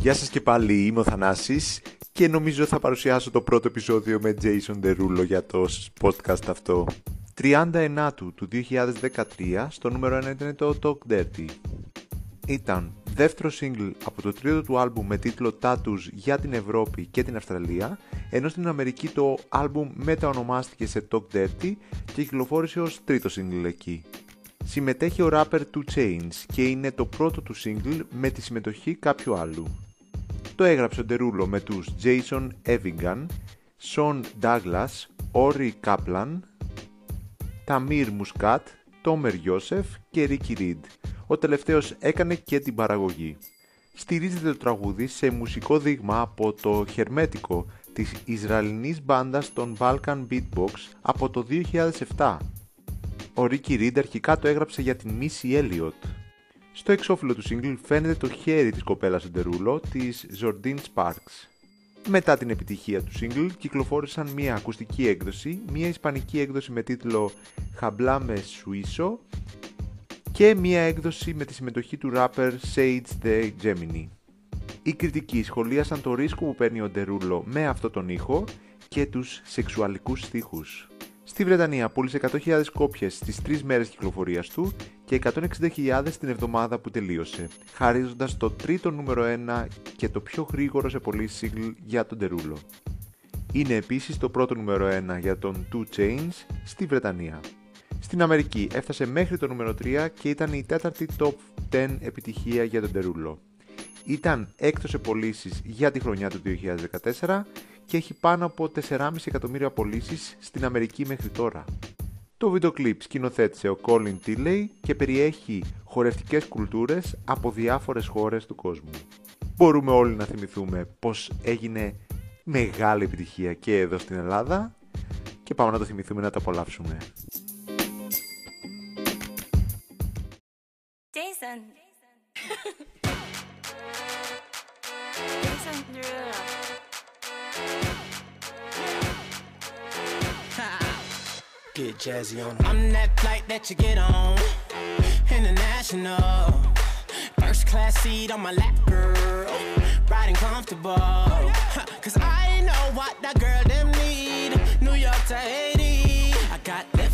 [0.00, 4.34] Γεια σας και πάλι, είμαι ο Θανάσης και νομίζω θα παρουσιάσω το πρώτο επεισόδιο με
[4.42, 5.66] Jason Derulo για το
[6.00, 6.86] podcast αυτό.
[7.42, 11.44] 39 του 2013, στο νούμερο 1 ήταν το Talk Dirty.
[12.46, 17.22] Ήταν δεύτερο single από το τρίτο του άλμπουμ με τίτλο Tattoos για την Ευρώπη και
[17.22, 17.98] την Αυστραλία,
[18.30, 21.72] ενώ στην Αμερική το άλμπουμ μεταονομάστηκε σε Talk Dirty
[22.04, 24.02] και κυκλοφόρησε ως τρίτο single εκεί.
[24.64, 29.34] Συμμετέχει ο rapper 2 Chains και είναι το πρώτο του single με τη συμμετοχή κάποιου
[29.34, 29.66] άλλου.
[30.60, 33.26] Το έγραψε ο Ντερούλο με τους Jason Evigan,
[33.82, 34.88] Sean Douglas,
[35.32, 36.38] Ori Kaplan,
[37.66, 38.58] Tamir Muscat,
[39.04, 40.78] Tomer Yosef και Ricky Reed.
[41.26, 43.36] Ο τελευταίος έκανε και την παραγωγή.
[43.94, 50.72] Στηρίζεται το τραγούδι σε μουσικό δείγμα από το Χερμέτικο της Ισραηλινής μπάντας των Balkan Beatbox
[51.00, 51.46] από το
[52.16, 52.36] 2007.
[53.34, 56.19] Ο Ricky Reed αρχικά το έγραψε για την Missy Elliott.
[56.72, 61.48] Στο εξώφυλλο του single φαίνεται το χέρι της κοπέλας Εντερούλο, της Zordine Sparks.
[62.08, 67.30] Μετά την επιτυχία του single κυκλοφόρησαν μια ακουστική έκδοση, μια ισπανική έκδοση με τίτλο
[67.80, 69.18] Hablame Suizo
[70.32, 74.08] και μια έκδοση με τη συμμετοχή του rapper Sage the Gemini.
[74.82, 78.44] Οι κριτικοί σχολίασαν το ρίσκο που παίρνει ο Ντερούλο με αυτό τον ήχο
[78.88, 80.88] και τους σεξουαλικούς στίχους.
[81.30, 84.72] Στη Βρετανία πούλησε 100.000 κόπιες στις 3 μέρες κυκλοφορίας του
[85.04, 90.88] και 160.000 την εβδομάδα που τελείωσε, χαρίζοντας το τρίτο νούμερο 1 και το πιο γρήγορο
[90.88, 92.58] σε πωλήσει single για τον Τερούλο.
[93.52, 97.40] Είναι επίσης το πρώτο νούμερο 1 για τον 2 Chains στη Βρετανία.
[98.00, 101.34] Στην Αμερική έφτασε μέχρι το νούμερο 3 και ήταν η τέταρτη top
[101.70, 103.38] 10 επιτυχία για τον Τερούλο.
[104.04, 106.42] Ήταν έκτος σε πωλήσεις για τη χρονιά του
[107.20, 107.42] 2014
[107.84, 111.64] και έχει πάνω από 4,5 εκατομμύρια πωλήσεις στην Αμερική μέχρι τώρα.
[112.36, 118.54] Το βίντεο κλιπ σκηνοθέτησε ο Colin Tilley και περιέχει χορευτικές κουλτούρες από διάφορες χώρες του
[118.54, 118.90] κόσμου.
[119.56, 121.94] Μπορούμε όλοι να θυμηθούμε πως έγινε
[122.44, 124.74] μεγάλη επιτυχία και εδώ στην Ελλάδα
[125.42, 126.96] και πάμε να το θυμηθούμε να το απολαύσουμε.
[141.74, 142.56] Get jazzy on.
[142.66, 144.36] I'm that flight that you get on.
[145.30, 146.60] International.
[147.38, 149.50] First class seat on my lap, girl.
[150.10, 150.96] Riding comfortable.
[152.02, 154.60] Cause I know what that girl them need.
[154.82, 155.79] New York to Haiti.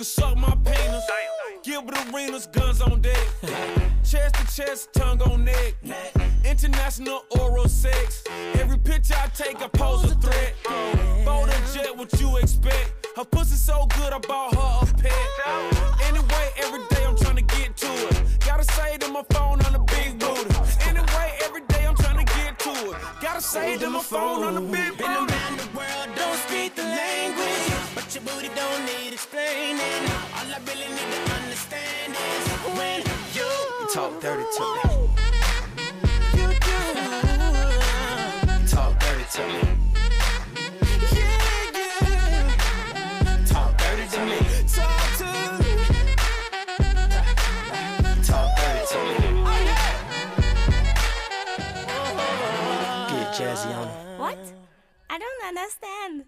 [0.00, 1.04] Can suck my penis.
[1.62, 3.26] Gilbert Arenas, guns on deck.
[4.02, 5.74] chest to chest, tongue on neck.
[6.42, 8.24] International oral sex.
[8.54, 10.54] Every picture I take, I pose a threat.
[11.26, 13.06] Bold and jet, what you expect?
[13.14, 15.12] Her pussy so good, I bought her a pet.
[16.08, 18.22] Anyway, every day I'm trying to get to it.
[18.46, 20.48] Gotta say to my phone on the big booty.
[20.88, 22.96] Anyway, every day I'm trying to get to it.
[23.20, 25.19] Gotta say to my phone on the big booty.
[33.92, 34.82] talk dirty to me.
[36.34, 36.46] You
[38.68, 39.62] talk dirty to me.
[43.46, 44.38] Talk dirty to me.
[44.68, 45.72] Talk to me.
[48.22, 49.42] Talk dirty to me.
[53.10, 53.88] Get jazzy on.
[54.18, 54.38] What?
[55.10, 56.24] I don't understand.